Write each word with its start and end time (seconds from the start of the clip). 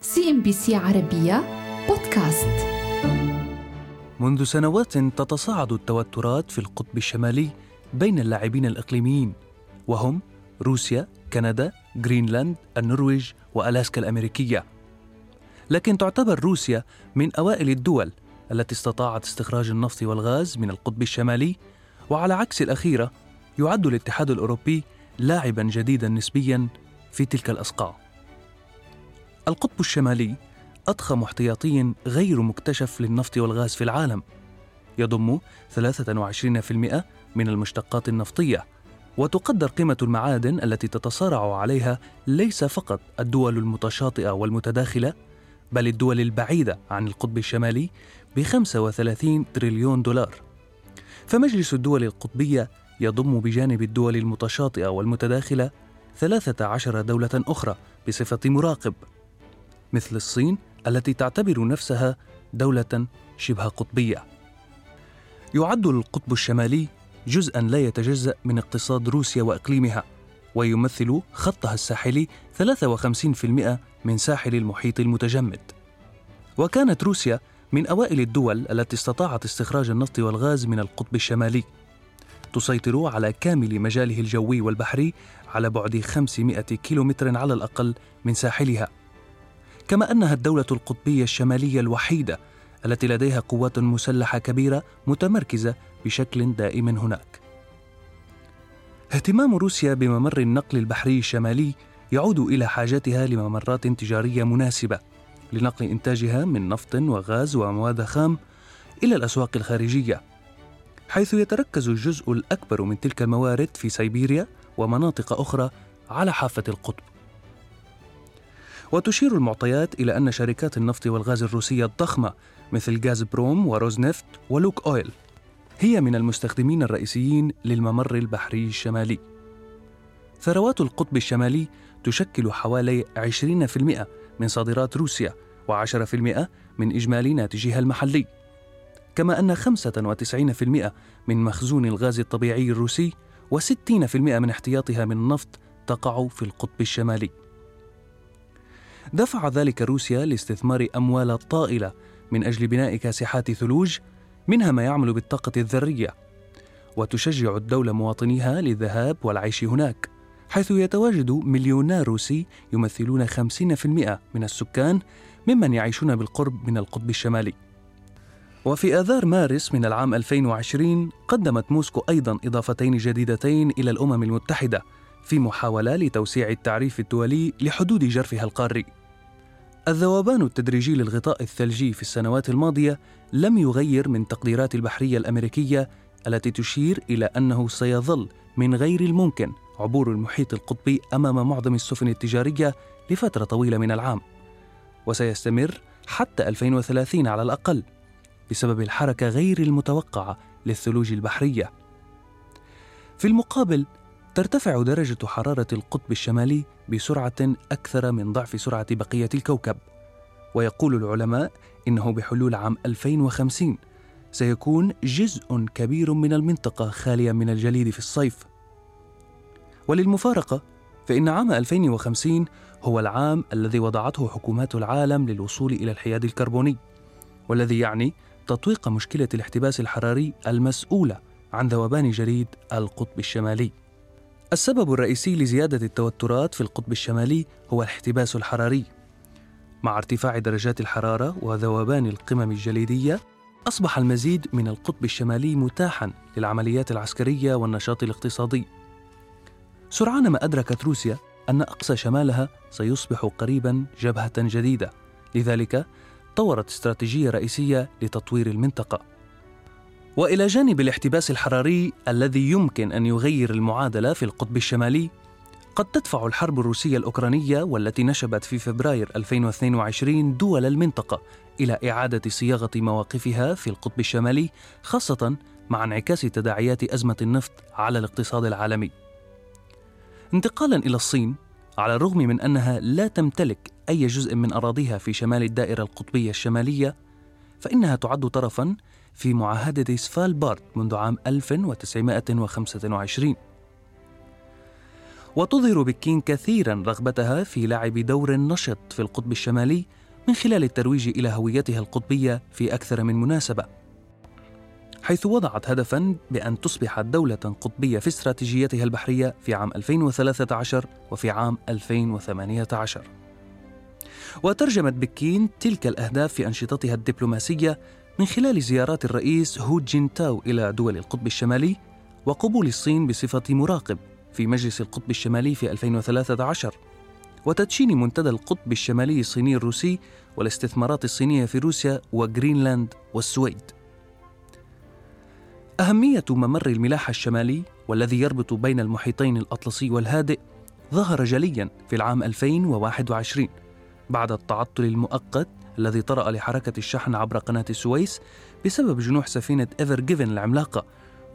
CNBC 0.00 0.74
عربية 0.74 1.44
بودكاست. 1.88 2.66
منذ 4.20 4.44
سنوات 4.44 4.98
تتصاعد 4.98 5.72
التوترات 5.72 6.50
في 6.50 6.58
القطب 6.58 6.96
الشمالي 6.96 7.50
بين 7.94 8.18
اللاعبين 8.18 8.66
الإقليميين 8.66 9.32
وهم 9.86 10.20
روسيا، 10.62 11.08
كندا، 11.32 11.72
غرينلاند، 12.06 12.56
النرويج 12.76 13.32
وألاسكا 13.54 14.00
الأمريكية. 14.00 14.64
لكن 15.70 15.98
تعتبر 15.98 16.40
روسيا 16.40 16.84
من 17.14 17.36
أوائل 17.36 17.70
الدول 17.70 18.12
التي 18.52 18.74
استطاعت 18.74 19.24
استخراج 19.24 19.70
النفط 19.70 20.02
والغاز 20.02 20.58
من 20.58 20.70
القطب 20.70 21.02
الشمالي 21.02 21.56
وعلى 22.10 22.34
عكس 22.34 22.62
الأخيرة 22.62 23.10
يعد 23.58 23.86
الاتحاد 23.86 24.30
الأوروبي 24.30 24.84
لاعبا 25.18 25.62
جديدا 25.62 26.08
نسبيا 26.08 26.68
في 27.12 27.24
تلك 27.24 27.50
الأصقاع 27.50 28.07
القطب 29.48 29.80
الشمالي 29.80 30.34
أضخم 30.88 31.22
احتياطي 31.22 31.92
غير 32.06 32.42
مكتشف 32.42 33.00
للنفط 33.00 33.38
والغاز 33.38 33.74
في 33.74 33.84
العالم. 33.84 34.22
يضم 34.98 35.38
23% 35.74 37.04
من 37.36 37.48
المشتقات 37.48 38.08
النفطية 38.08 38.64
وتقدر 39.16 39.66
قيمة 39.66 39.96
المعادن 40.02 40.62
التي 40.62 40.88
تتصارع 40.88 41.56
عليها 41.56 41.98
ليس 42.26 42.64
فقط 42.64 43.00
الدول 43.20 43.58
المتشاطئة 43.58 44.30
والمتداخلة 44.30 45.12
بل 45.72 45.86
الدول 45.86 46.20
البعيدة 46.20 46.78
عن 46.90 47.06
القطب 47.06 47.38
الشمالي 47.38 47.90
ب 48.36 48.42
35 48.42 49.52
تريليون 49.52 50.02
دولار. 50.02 50.34
فمجلس 51.26 51.74
الدول 51.74 52.04
القطبية 52.04 52.70
يضم 53.00 53.40
بجانب 53.40 53.82
الدول 53.82 54.16
المتشاطئة 54.16 54.86
والمتداخلة 54.86 55.70
13 56.16 57.00
دولة 57.00 57.30
أخرى 57.34 57.76
بصفة 58.08 58.40
مراقب. 58.44 58.94
مثل 59.92 60.16
الصين 60.16 60.58
التي 60.86 61.12
تعتبر 61.12 61.66
نفسها 61.66 62.16
دولة 62.52 63.06
شبه 63.36 63.64
قطبية. 63.64 64.24
يعد 65.54 65.86
القطب 65.86 66.32
الشمالي 66.32 66.88
جزءا 67.26 67.60
لا 67.60 67.78
يتجزأ 67.78 68.34
من 68.44 68.58
اقتصاد 68.58 69.08
روسيا 69.08 69.42
وإقليمها، 69.42 70.04
ويمثل 70.54 71.20
خطها 71.32 71.74
الساحلي 71.74 72.28
53% 72.58 73.80
من 74.04 74.18
ساحل 74.18 74.54
المحيط 74.54 75.00
المتجمد. 75.00 75.60
وكانت 76.58 77.04
روسيا 77.04 77.40
من 77.72 77.86
أوائل 77.86 78.20
الدول 78.20 78.66
التي 78.70 78.96
استطاعت 78.96 79.44
استخراج 79.44 79.90
النفط 79.90 80.18
والغاز 80.18 80.66
من 80.66 80.80
القطب 80.80 81.14
الشمالي. 81.14 81.64
تسيطر 82.52 83.06
على 83.06 83.32
كامل 83.32 83.80
مجاله 83.80 84.20
الجوي 84.20 84.60
والبحري 84.60 85.14
على 85.54 85.70
بعد 85.70 86.00
500 86.00 86.60
كيلومتر 86.60 87.36
على 87.36 87.54
الأقل 87.54 87.94
من 88.24 88.34
ساحلها. 88.34 88.88
كما 89.88 90.12
أنها 90.12 90.34
الدولة 90.34 90.66
القطبية 90.70 91.22
الشمالية 91.22 91.80
الوحيدة 91.80 92.38
التي 92.86 93.06
لديها 93.06 93.40
قوات 93.40 93.78
مسلحة 93.78 94.38
كبيرة 94.38 94.82
متمركزة 95.06 95.74
بشكل 96.04 96.52
دائم 96.52 96.88
هناك. 96.88 97.40
اهتمام 99.14 99.54
روسيا 99.54 99.94
بممر 99.94 100.38
النقل 100.38 100.78
البحري 100.78 101.18
الشمالي 101.18 101.74
يعود 102.12 102.38
إلى 102.38 102.66
حاجتها 102.66 103.26
لممرات 103.26 103.86
تجارية 103.86 104.44
مناسبة 104.44 104.98
لنقل 105.52 105.86
إنتاجها 105.86 106.44
من 106.44 106.68
نفط 106.68 106.94
وغاز 106.94 107.56
ومواد 107.56 108.04
خام 108.04 108.38
إلى 109.02 109.16
الأسواق 109.16 109.50
الخارجية 109.56 110.20
حيث 111.08 111.34
يتركز 111.34 111.88
الجزء 111.88 112.32
الأكبر 112.32 112.82
من 112.82 113.00
تلك 113.00 113.22
الموارد 113.22 113.68
في 113.74 113.88
سيبيريا 113.88 114.46
ومناطق 114.76 115.40
أخرى 115.40 115.70
على 116.10 116.32
حافة 116.32 116.64
القطب. 116.68 117.17
وتشير 118.92 119.34
المعطيات 119.34 120.00
إلى 120.00 120.16
أن 120.16 120.32
شركات 120.32 120.76
النفط 120.76 121.06
والغاز 121.06 121.42
الروسية 121.42 121.84
الضخمة 121.84 122.32
مثل 122.72 123.08
غاز 123.08 123.22
بروم 123.22 123.66
وروزنفت 123.66 124.24
ولوك 124.50 124.86
أويل 124.86 125.10
هي 125.80 126.00
من 126.00 126.14
المستخدمين 126.14 126.82
الرئيسيين 126.82 127.52
للممر 127.64 128.14
البحري 128.14 128.66
الشمالي. 128.66 129.18
ثروات 130.40 130.80
القطب 130.80 131.16
الشمالي 131.16 131.68
تشكل 132.04 132.52
حوالي 132.52 133.04
20% 133.16 134.06
من 134.40 134.48
صادرات 134.48 134.96
روسيا 134.96 135.34
و10% 135.70 136.14
من 136.78 136.94
إجمالي 136.94 137.34
ناتجها 137.34 137.78
المحلي. 137.78 138.26
كما 139.14 139.38
أن 139.38 139.56
95% 139.56 140.92
من 141.28 141.44
مخزون 141.44 141.86
الغاز 141.86 142.20
الطبيعي 142.20 142.70
الروسي 142.70 143.12
و60% 143.54 144.16
من 144.16 144.50
احتياطها 144.50 145.04
من 145.04 145.16
النفط 145.16 145.58
تقع 145.86 146.28
في 146.28 146.42
القطب 146.42 146.80
الشمالي. 146.80 147.30
دفع 149.12 149.48
ذلك 149.48 149.82
روسيا 149.82 150.26
لاستثمار 150.26 150.86
أموال 150.96 151.38
طائلة 151.38 151.92
من 152.32 152.44
أجل 152.44 152.66
بناء 152.66 152.96
كاسحات 152.96 153.50
ثلوج 153.50 153.98
منها 154.48 154.70
ما 154.70 154.84
يعمل 154.84 155.12
بالطاقة 155.12 155.52
الذرية. 155.56 156.14
وتشجع 156.96 157.56
الدولة 157.56 157.92
مواطنيها 157.92 158.60
للذهاب 158.60 159.16
والعيش 159.22 159.64
هناك 159.64 160.08
حيث 160.50 160.70
يتواجد 160.70 161.30
مليونار 161.30 162.06
روسي 162.06 162.46
يمثلون 162.72 163.26
50% 163.26 164.18
من 164.34 164.44
السكان 164.44 165.00
ممن 165.46 165.74
يعيشون 165.74 166.16
بالقرب 166.16 166.68
من 166.68 166.78
القطب 166.78 167.10
الشمالي. 167.10 167.52
وفي 168.64 169.00
آذار 169.00 169.26
مارس 169.26 169.74
من 169.74 169.84
العام 169.84 170.14
2020 170.14 171.10
قدمت 171.28 171.72
موسكو 171.72 172.04
أيضا 172.08 172.38
إضافتين 172.44 172.96
جديدتين 172.96 173.70
إلى 173.70 173.90
الأمم 173.90 174.22
المتحدة 174.22 174.82
في 175.28 175.38
محاولة 175.38 175.96
لتوسيع 175.96 176.48
التعريف 176.48 177.00
الدولي 177.00 177.52
لحدود 177.60 178.04
جرفها 178.04 178.44
القاري. 178.44 178.84
الذوبان 179.88 180.42
التدريجي 180.42 180.94
للغطاء 180.94 181.42
الثلجي 181.42 181.92
في 181.92 182.02
السنوات 182.02 182.48
الماضية 182.48 182.98
لم 183.32 183.58
يغير 183.58 184.08
من 184.08 184.28
تقديرات 184.28 184.74
البحرية 184.74 185.18
الأمريكية 185.18 185.88
التي 186.26 186.50
تشير 186.50 187.04
إلى 187.10 187.24
أنه 187.24 187.68
سيظل 187.68 188.28
من 188.56 188.74
غير 188.74 189.00
الممكن 189.00 189.52
عبور 189.78 190.10
المحيط 190.10 190.54
القطبي 190.54 191.00
أمام 191.14 191.48
معظم 191.48 191.74
السفن 191.74 192.08
التجارية 192.08 192.74
لفترة 193.10 193.44
طويلة 193.44 193.78
من 193.78 193.90
العام. 193.90 194.20
وسيستمر 195.06 195.80
حتى 196.06 196.48
2030 196.48 197.26
على 197.26 197.42
الأقل 197.42 197.82
بسبب 198.50 198.80
الحركة 198.80 199.28
غير 199.28 199.58
المتوقعة 199.58 200.38
للثلوج 200.66 201.12
البحرية. 201.12 201.72
في 203.18 203.26
المقابل 203.28 203.86
ترتفع 204.38 204.82
درجة 204.82 205.26
حرارة 205.26 205.66
القطب 205.72 206.12
الشمالي 206.12 206.64
بسرعة 206.88 207.54
أكثر 207.72 208.12
من 208.12 208.32
ضعف 208.32 208.60
سرعة 208.60 208.86
بقية 208.90 209.28
الكوكب. 209.34 209.76
ويقول 210.54 210.94
العلماء 210.94 211.52
إنه 211.88 212.12
بحلول 212.12 212.54
عام 212.54 212.76
2050 212.86 213.78
سيكون 214.32 214.92
جزء 215.04 215.66
كبير 215.74 216.12
من 216.12 216.32
المنطقة 216.32 216.90
خاليا 216.90 217.32
من 217.32 217.50
الجليد 217.50 217.90
في 217.90 217.98
الصيف. 217.98 218.36
وللمفارقة 219.88 220.62
فإن 221.06 221.28
عام 221.28 221.52
2050 221.52 222.44
هو 222.82 223.00
العام 223.00 223.44
الذي 223.52 223.78
وضعته 223.78 224.28
حكومات 224.28 224.74
العالم 224.74 225.28
للوصول 225.28 225.72
إلى 225.72 225.90
الحياد 225.90 226.24
الكربوني 226.24 226.76
والذي 227.48 227.78
يعني 227.78 228.14
تطويق 228.46 228.88
مشكلة 228.88 229.28
الاحتباس 229.34 229.80
الحراري 229.80 230.34
المسؤولة 230.46 231.20
عن 231.52 231.68
ذوبان 231.68 232.10
جليد 232.10 232.48
القطب 232.72 233.18
الشمالي. 233.18 233.87
السبب 234.52 234.92
الرئيسي 234.92 235.36
لزيادة 235.36 235.86
التوترات 235.86 236.54
في 236.54 236.60
القطب 236.60 236.92
الشمالي 236.92 237.46
هو 237.70 237.82
الاحتباس 237.82 238.36
الحراري. 238.36 238.84
مع 239.82 239.98
ارتفاع 239.98 240.38
درجات 240.38 240.80
الحرارة 240.80 241.36
وذوبان 241.42 242.06
القمم 242.06 242.50
الجليدية، 242.50 243.20
أصبح 243.68 243.98
المزيد 243.98 244.46
من 244.52 244.68
القطب 244.68 245.04
الشمالي 245.04 245.54
متاحا 245.54 246.12
للعمليات 246.36 246.90
العسكرية 246.90 247.54
والنشاط 247.54 248.02
الاقتصادي. 248.02 248.64
سرعان 249.90 250.28
ما 250.28 250.44
أدركت 250.44 250.84
روسيا 250.84 251.16
أن 251.48 251.62
أقصى 251.62 251.96
شمالها 251.96 252.48
سيصبح 252.70 253.24
قريبا 253.38 253.84
جبهة 254.00 254.32
جديدة، 254.38 254.90
لذلك 255.34 255.86
طورت 256.36 256.68
استراتيجية 256.68 257.30
رئيسية 257.30 257.90
لتطوير 258.02 258.46
المنطقة. 258.46 259.17
وإلى 260.18 260.46
جانب 260.46 260.80
الاحتباس 260.80 261.30
الحراري 261.30 261.92
الذي 262.08 262.50
يمكن 262.50 262.92
أن 262.92 263.06
يغير 263.06 263.50
المعادلة 263.50 264.12
في 264.12 264.24
القطب 264.24 264.56
الشمالي 264.56 265.10
قد 265.76 265.84
تدفع 265.84 266.26
الحرب 266.26 266.60
الروسية 266.60 266.96
الأوكرانية 266.96 267.62
والتي 267.62 268.04
نشبت 268.04 268.44
في 268.44 268.58
فبراير 268.58 269.10
2022 269.16 270.36
دول 270.36 270.66
المنطقة 270.66 271.22
إلى 271.60 271.78
إعادة 271.90 272.30
صياغة 272.30 272.70
مواقفها 272.76 273.54
في 273.54 273.70
القطب 273.70 274.00
الشمالي 274.00 274.50
خاصة 274.82 275.36
مع 275.70 275.84
انعكاس 275.84 276.20
تداعيات 276.20 276.84
أزمة 276.84 277.16
النفط 277.22 277.52
على 277.74 277.98
الاقتصاد 277.98 278.44
العالمي. 278.44 278.90
انتقالا 280.34 280.76
إلى 280.76 280.96
الصين 280.96 281.34
على 281.78 281.94
الرغم 281.94 282.18
من 282.18 282.40
أنها 282.40 282.80
لا 282.80 283.08
تمتلك 283.08 283.70
أي 283.88 284.06
جزء 284.06 284.34
من 284.34 284.52
أراضيها 284.52 284.98
في 284.98 285.12
شمال 285.12 285.42
الدائرة 285.42 285.82
القطبية 285.82 286.30
الشمالية 286.30 286.96
فإنها 287.60 287.96
تعد 287.96 288.26
طرفا 288.26 288.76
في 289.14 289.34
معاهدة 289.34 289.96
سفالبارد 289.96 290.60
منذ 290.76 290.94
عام 290.94 291.18
1925 291.26 293.34
وتظهر 295.36 295.82
بكين 295.82 296.20
كثيرا 296.20 296.82
رغبتها 296.86 297.44
في 297.44 297.66
لعب 297.66 297.98
دور 297.98 298.36
نشط 298.36 298.78
في 298.90 299.02
القطب 299.02 299.32
الشمالي 299.32 299.84
من 300.28 300.34
خلال 300.34 300.64
الترويج 300.64 301.08
إلى 301.08 301.28
هويتها 301.28 301.78
القطبية 301.78 302.42
في 302.52 302.74
أكثر 302.74 303.04
من 303.04 303.20
مناسبة 303.20 303.64
حيث 305.02 305.26
وضعت 305.26 305.70
هدفا 305.70 306.14
بأن 306.30 306.60
تصبح 306.60 307.00
دولة 307.00 307.34
قطبية 307.34 307.98
في 307.98 308.08
استراتيجيتها 308.08 308.84
البحرية 308.84 309.34
في 309.42 309.54
عام 309.54 309.70
2013 309.76 310.86
وفي 311.10 311.30
عام 311.30 311.58
2018 311.68 313.02
وترجمت 314.42 314.92
بكين 314.92 315.48
تلك 315.60 315.86
الأهداف 315.86 316.32
في 316.32 316.46
أنشطتها 316.46 316.94
الدبلوماسية 316.94 317.78
من 318.18 318.26
خلال 318.26 318.62
زيارات 318.62 319.04
الرئيس 319.04 319.58
هو 319.60 319.80
جينتاو 319.80 320.42
إلى 320.46 320.72
دول 320.72 320.96
القطب 320.96 321.26
الشمالي 321.26 321.76
وقبول 322.26 322.66
الصين 322.66 323.06
بصفة 323.06 323.42
مراقب 323.54 323.98
في 324.32 324.46
مجلس 324.46 324.80
القطب 324.80 325.10
الشمالي 325.10 325.54
في 325.54 325.70
2013 325.70 326.74
وتدشين 327.46 328.00
منتدى 328.00 328.28
القطب 328.28 328.72
الشمالي 328.72 329.20
الصيني 329.20 329.56
الروسي 329.56 329.98
والاستثمارات 330.36 331.04
الصينية 331.04 331.44
في 331.44 331.58
روسيا 331.58 332.00
وغرينلاند 332.12 332.94
والسويد. 333.14 333.62
أهمية 335.80 336.24
ممر 336.30 336.66
الملاحة 336.66 337.10
الشمالي 337.10 337.62
والذي 337.88 338.20
يربط 338.20 338.54
بين 338.54 338.80
المحيطين 338.80 339.36
الأطلسي 339.36 339.90
والهادئ 339.90 340.38
ظهر 340.94 341.24
جليا 341.24 341.70
في 341.88 341.96
العام 341.96 342.22
2021 342.22 343.48
بعد 344.10 344.32
التعطل 344.32 344.84
المؤقت 344.84 345.48
الذي 345.78 346.02
طرأ 346.02 346.30
لحركة 346.30 346.72
الشحن 346.78 347.14
عبر 347.14 347.38
قناة 347.38 347.64
السويس 347.70 348.20
بسبب 348.64 349.00
جنوح 349.00 349.26
سفينة 349.26 349.66
إيفر 349.80 350.00
جيفن 350.00 350.30
العملاقة 350.30 350.84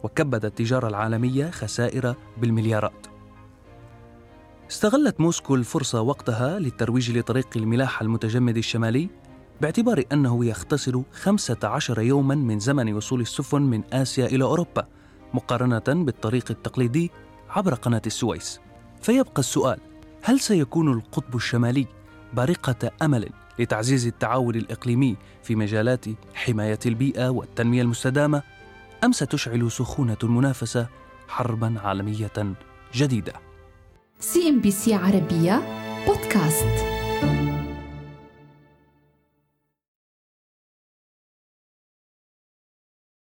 وكبد 0.03 0.45
التجارة 0.45 0.87
العالمية 0.87 1.49
خسائر 1.49 2.15
بالمليارات. 2.37 3.07
استغلت 4.69 5.21
موسكو 5.21 5.55
الفرصة 5.55 6.01
وقتها 6.01 6.59
للترويج 6.59 7.17
لطريق 7.17 7.47
الملاحة 7.55 8.03
المتجمد 8.03 8.57
الشمالي 8.57 9.09
باعتبار 9.61 10.03
أنه 10.11 10.45
يختصر 10.45 11.01
15 11.11 12.01
يوما 12.01 12.35
من 12.35 12.59
زمن 12.59 12.93
وصول 12.93 13.21
السفن 13.21 13.61
من 13.61 13.83
آسيا 13.93 14.25
إلى 14.25 14.43
أوروبا 14.43 14.87
مقارنة 15.33 16.03
بالطريق 16.03 16.45
التقليدي 16.49 17.11
عبر 17.49 17.73
قناة 17.73 18.01
السويس 18.05 18.59
فيبقى 19.01 19.39
السؤال 19.39 19.79
هل 20.21 20.39
سيكون 20.39 20.91
القطب 20.91 21.35
الشمالي 21.35 21.87
بارقة 22.33 22.91
أمل 23.01 23.29
لتعزيز 23.59 24.07
التعاون 24.07 24.55
الإقليمي 24.55 25.15
في 25.43 25.55
مجالات 25.55 26.05
حماية 26.33 26.79
البيئة 26.85 27.29
والتنمية 27.29 27.81
المستدامة 27.81 28.43
أم 29.03 29.11
ستشعل 29.11 29.71
سخونة 29.71 30.17
المنافسة 30.23 30.87
حربا 31.27 31.75
عالمية 31.83 32.55
جديدة؟ 32.95 33.33
CNBC 34.19 34.93
عربية 34.93 35.61
بودكاست. 36.07 36.93